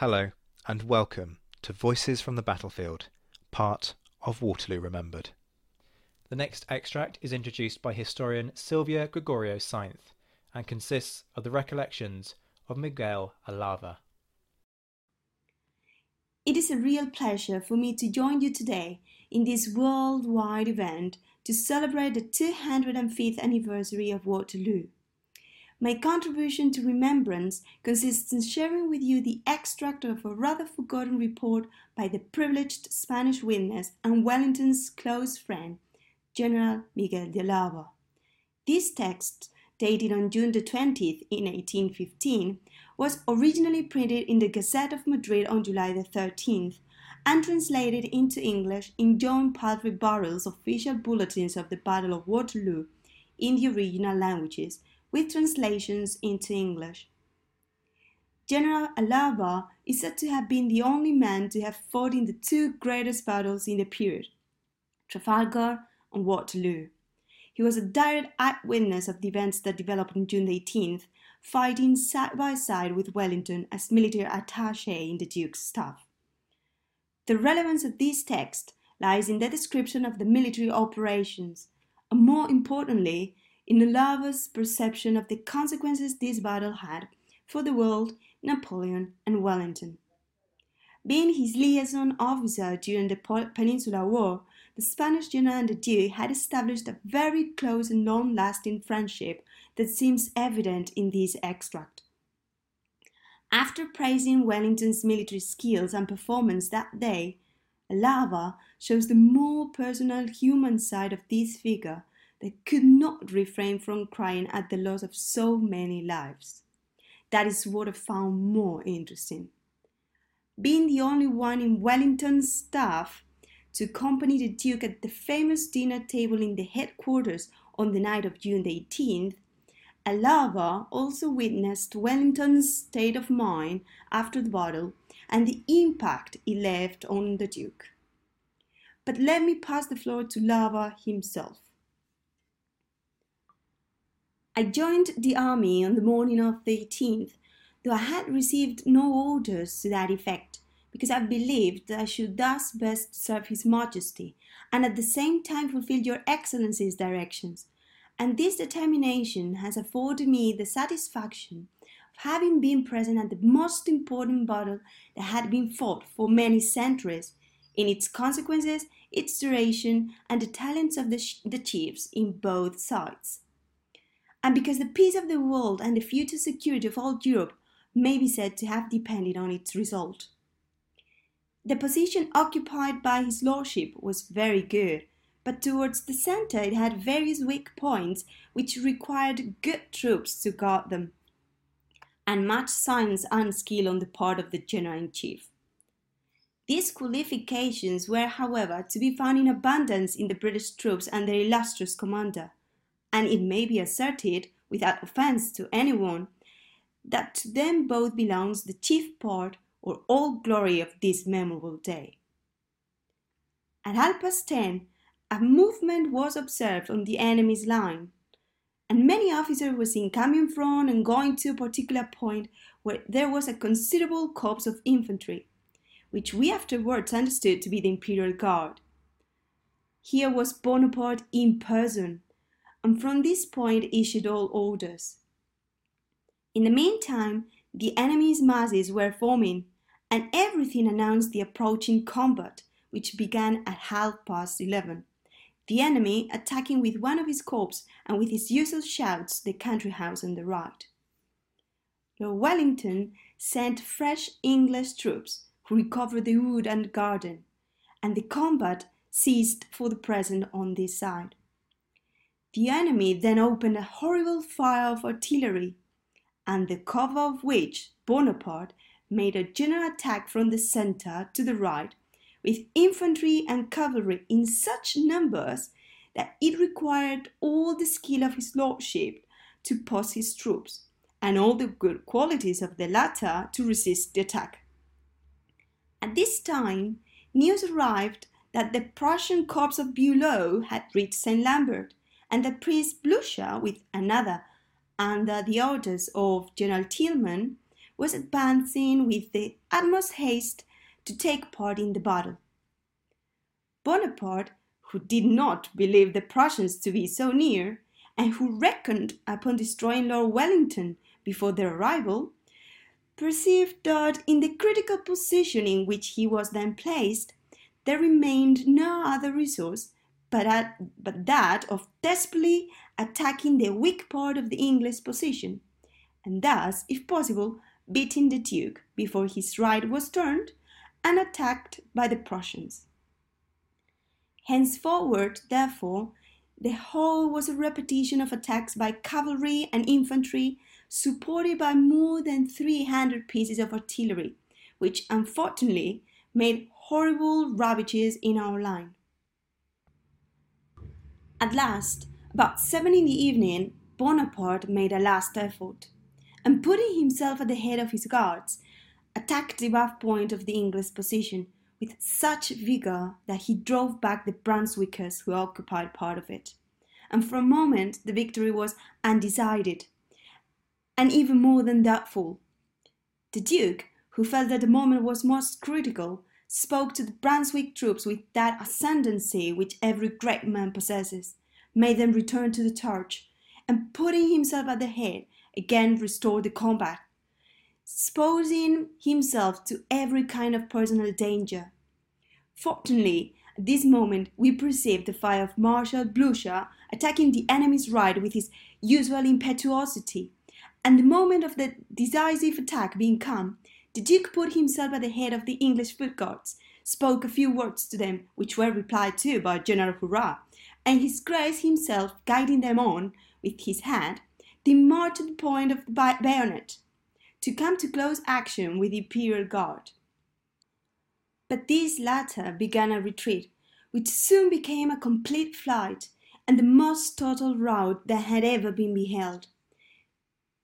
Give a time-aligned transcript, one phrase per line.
[0.00, 0.30] Hello,
[0.66, 3.08] and welcome to Voices from the Battlefield,
[3.50, 5.28] part of Waterloo Remembered.
[6.30, 10.14] The next extract is introduced by historian Sylvia Gregorio Sainz
[10.54, 12.34] and consists of the recollections
[12.66, 13.98] of Miguel Alava.
[16.46, 21.18] It is a real pleasure for me to join you today in this worldwide event
[21.44, 24.84] to celebrate the 205th anniversary of Waterloo.
[25.82, 31.16] My contribution to remembrance consists in sharing with you the extract of a rather forgotten
[31.16, 35.78] report by the privileged Spanish witness and Wellington's close friend,
[36.34, 37.86] General Miguel de Alava.
[38.66, 42.58] This text, dated on June the 20th in 1815,
[42.98, 46.78] was originally printed in the Gazette of Madrid on July the 13th
[47.24, 52.84] and translated into English in John Patrick Burrell's official bulletins of the Battle of Waterloo
[53.38, 54.80] in the original languages,
[55.12, 57.08] with translations into English.
[58.48, 62.32] General Alava is said to have been the only man to have fought in the
[62.32, 64.26] two greatest battles in the period,
[65.08, 65.80] Trafalgar
[66.12, 66.88] and Waterloo.
[67.54, 71.02] He was a direct eyewitness of the events that developed on June 18th,
[71.40, 76.06] fighting side by side with Wellington as military attaché in the Duke's staff.
[77.26, 81.68] The relevance of this text lies in the description of the military operations,
[82.10, 83.36] and more importantly,
[83.70, 87.06] in Alava's perception of the consequences this battle had
[87.46, 89.96] for the world, Napoleon, and Wellington.
[91.06, 93.14] Being his liaison officer during the
[93.54, 94.42] Peninsular War,
[94.74, 99.44] the Spanish general and the Duke had established a very close and long lasting friendship
[99.76, 102.02] that seems evident in this extract.
[103.52, 107.38] After praising Wellington's military skills and performance that day,
[107.88, 112.02] Alava shows the more personal human side of this figure
[112.40, 116.62] that could not refrain from crying at the loss of so many lives.
[117.30, 119.48] That is what I found more interesting.
[120.60, 123.24] Being the only one in Wellington's staff
[123.74, 128.24] to accompany the Duke at the famous dinner table in the headquarters on the night
[128.24, 129.34] of June the 18th,
[130.04, 134.92] Alava also witnessed Wellington's state of mind after the battle
[135.28, 137.86] and the impact it left on the Duke.
[139.04, 141.69] But let me pass the floor to Alava himself.
[144.56, 147.34] I joined the army on the morning of the 18th,
[147.84, 150.58] though I had received no orders to that effect,
[150.90, 154.34] because I believed that I should thus best serve His Majesty,
[154.72, 157.66] and at the same time fulfill Your Excellency's directions.
[158.18, 161.88] And this determination has afforded me the satisfaction of
[162.24, 164.80] having been present at the most important battle
[165.14, 167.34] that had been fought for many centuries,
[167.76, 172.80] in its consequences, its duration, and the talents of the, sh- the chiefs in both
[172.80, 173.42] sides
[174.42, 177.52] and because the peace of the world and the future security of all Europe
[177.94, 180.28] may be said to have depended on its result.
[181.64, 185.04] The position occupied by his lordship was very good,
[185.44, 190.88] but towards the centre it had various weak points which required good troops to guard
[190.90, 191.12] them,
[192.26, 195.48] and much science and skill on the part of the general in chief.
[196.66, 201.40] These qualifications were, however, to be found in abundance in the British troops and their
[201.40, 202.52] illustrious commander
[203.12, 206.28] and it may be asserted, without offence to anyone,
[207.04, 212.18] that to them both belongs the chief part or all glory of this memorable day.
[213.84, 214.86] At half past ten,
[215.30, 218.08] a movement was observed on the enemy's line,
[218.88, 222.48] and many officers were seen coming from and going to a particular point
[222.82, 225.46] where there was a considerable corps of infantry,
[226.10, 228.80] which we afterwards understood to be the Imperial Guard.
[230.02, 232.22] Here was Bonaparte in person,
[232.82, 235.16] and from this point issued all orders.
[236.54, 239.66] In the meantime, the enemy's masses were forming,
[240.10, 245.04] and everything announced the approaching combat, which began at half past eleven.
[245.68, 249.92] The enemy attacking with one of his corps and with his usual shouts the country
[249.92, 250.84] house on the right.
[252.18, 257.44] Lord Wellington sent fresh English troops who recovered the wood and garden,
[258.02, 261.36] and the combat ceased for the present on this side.
[262.52, 265.76] The enemy then opened a horrible fire of artillery,
[266.46, 268.72] and the cover of which Bonaparte
[269.08, 271.94] made a general attack from the centre to the right,
[272.42, 275.70] with infantry and cavalry in such numbers
[276.16, 279.24] that it required all the skill of his lordship
[279.62, 280.86] to post his troops,
[281.22, 284.58] and all the good qualities of the latter to resist the attack.
[286.02, 286.98] At this time,
[287.32, 291.44] news arrived that the Prussian corps of Bülow had reached St.
[291.44, 291.94] Lambert,
[292.30, 294.44] and the Prince Blucher, with another,
[294.98, 297.56] under the orders of General Thielmann,
[297.96, 300.64] was advancing with the utmost haste
[301.04, 302.36] to take part in the battle.
[303.84, 304.50] Bonaparte,
[304.92, 307.80] who did not believe the Prussians to be so near,
[308.16, 312.32] and who reckoned upon destroying Lord Wellington before their arrival,
[313.16, 317.34] perceived that in the critical position in which he was then placed,
[317.84, 319.90] there remained no other resource
[320.30, 322.68] but, at, but that of desperately
[322.98, 325.60] attacking the weak part of the English position,
[326.24, 327.58] and thus, if possible,
[327.90, 330.52] beating the Duke before his right was turned
[331.02, 332.86] and attacked by the Prussians.
[334.44, 336.12] Henceforward, therefore,
[336.60, 342.48] the whole was a repetition of attacks by cavalry and infantry, supported by more than
[342.48, 344.34] 300 pieces of artillery,
[344.78, 346.02] which unfortunately
[346.34, 348.94] made horrible ravages in our line.
[351.40, 355.88] At last, about seven in the evening, Bonaparte made a last effort,
[356.44, 358.58] and putting himself at the head of his guards,
[359.16, 361.46] attacked the above point of the English position
[361.80, 366.52] with such vigour that he drove back the Brunswickers who occupied part of it.
[367.10, 369.86] And for a moment the victory was undecided,
[370.96, 372.38] and even more than doubtful.
[373.32, 378.04] The Duke, who felt that the moment was most critical, spoke to the Brunswick troops
[378.04, 381.36] with that ascendancy which every great man possesses,
[381.76, 383.30] made them return to the charge,
[383.68, 386.98] and putting himself at the head, again restored the combat,
[387.84, 391.70] exposing himself to every kind of personal danger.
[392.56, 398.20] Fortunately, at this moment we perceived the fire of Marshal Blucher attacking the enemy's right
[398.20, 400.32] with his usual impetuosity,
[400.84, 403.58] and the moment of the decisive attack being come,
[403.94, 407.50] the Duke put himself at the head of the English foot guards, spoke a few
[407.50, 410.38] words to them, which were replied to by General Hurrah,
[410.84, 414.20] and his Grace himself guiding them on with his hand,
[414.64, 416.78] they marched to the point of the bayonet,
[417.40, 419.90] to come to close action with the Imperial Guard.
[421.48, 423.50] But these latter began a retreat,
[423.90, 426.10] which soon became a complete flight,
[426.46, 429.46] and the most total rout that had ever been beheld.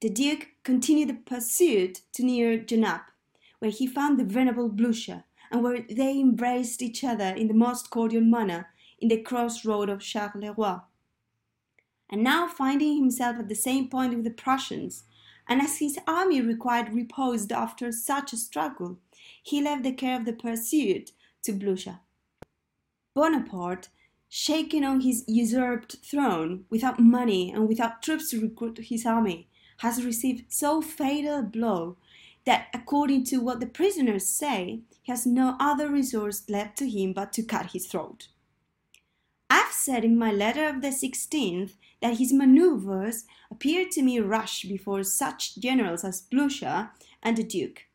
[0.00, 3.10] The Duke continued the pursuit to near Genappe,
[3.58, 7.90] where he found the venerable Blucher, and where they embraced each other in the most
[7.90, 8.68] cordial manner
[9.00, 10.82] in the crossroad of Charleroi.
[12.08, 15.02] And now finding himself at the same point with the Prussians,
[15.48, 18.98] and as his army required repose after such a struggle,
[19.42, 21.10] he left the care of the pursuit
[21.42, 21.98] to Blucher.
[23.14, 23.88] Bonaparte,
[24.28, 30.04] shaken on his usurped throne, without money and without troops to recruit his army, has
[30.04, 31.96] received so fatal a blow
[32.44, 37.12] that, according to what the prisoners say, he has no other resource left to him
[37.12, 38.28] but to cut his throat.
[39.50, 44.62] I've said in my letter of the 16th that his maneuvers appeared to me rash
[44.62, 46.90] before such generals as Blucher
[47.22, 47.86] and the Duke.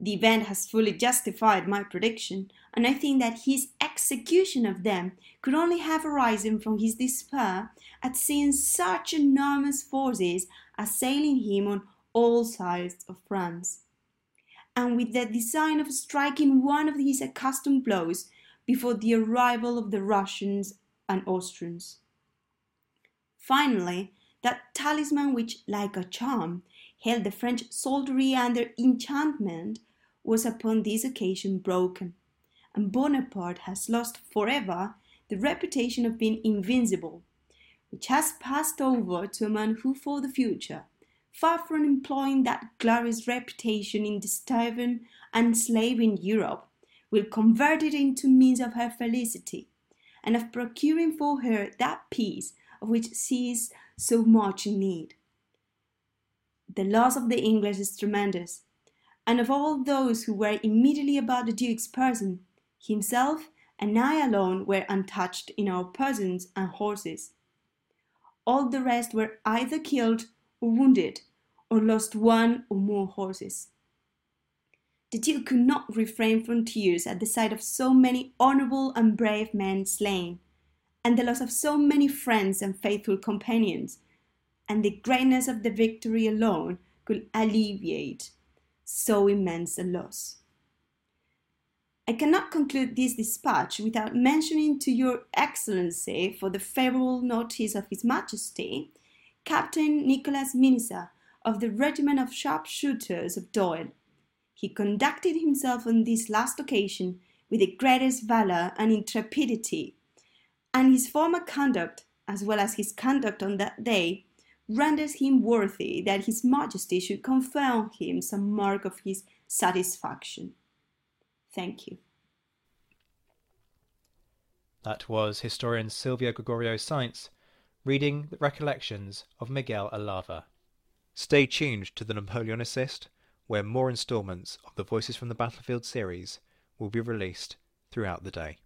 [0.00, 5.10] The event has fully justified my prediction, and I think that his execution of them
[5.42, 7.72] could only have arisen from his despair
[8.04, 10.46] at seeing such enormous forces
[10.78, 11.82] assailing him on
[12.12, 13.80] all sides of France,
[14.76, 18.30] and with the design of striking one of his accustomed blows
[18.64, 20.74] before the arrival of the Russians
[21.08, 21.98] and Austrians.
[23.36, 24.12] Finally,
[24.44, 26.62] that talisman which, like a charm,
[27.02, 29.80] held the French soldiery under enchantment
[30.22, 32.14] was upon this occasion broken,
[32.78, 34.94] and Bonaparte has lost forever
[35.28, 37.24] the reputation of being invincible,
[37.90, 40.84] which has passed over to a man who for the future,
[41.32, 45.00] far from employing that glorious reputation in disturbing
[45.34, 46.68] and enslaving Europe,
[47.10, 49.68] will convert it into means of her felicity,
[50.22, 55.14] and of procuring for her that peace of which she is so much in need.
[56.72, 58.62] the loss of the English is tremendous,
[59.26, 62.44] and of all those who were immediately about the Duke's person,
[62.78, 67.32] himself and I alone were untouched in our persons and horses.
[68.46, 70.26] All the rest were either killed
[70.60, 71.20] or wounded,
[71.70, 73.68] or lost one or more horses.
[75.12, 79.16] The Duke could not refrain from tears at the sight of so many honourable and
[79.16, 80.40] brave men slain,
[81.04, 84.00] and the loss of so many friends and faithful companions,
[84.68, 88.32] and the greatness of the victory alone could alleviate
[88.84, 90.38] so immense a loss.
[92.08, 97.86] I cannot conclude this dispatch without mentioning to your Excellency, for the favourable notice of
[97.90, 98.92] His Majesty,
[99.44, 101.10] Captain Nicholas Minisa
[101.44, 103.88] of the regiment of sharpshooters of Doyle.
[104.54, 109.94] He conducted himself on this last occasion with the greatest valour and intrepidity,
[110.72, 114.24] and his former conduct, as well as his conduct on that day,
[114.66, 120.54] renders him worthy that His Majesty should confer on him some mark of his satisfaction.
[121.58, 121.98] Thank you.
[124.84, 127.30] That was historian Silvia Gregorio Sainz
[127.84, 130.44] reading the recollections of Miguel Alava.
[131.14, 133.08] Stay tuned to the Napoleonicist,
[133.48, 136.38] where more instalments of the Voices from the Battlefield series
[136.78, 137.56] will be released
[137.90, 138.58] throughout the day.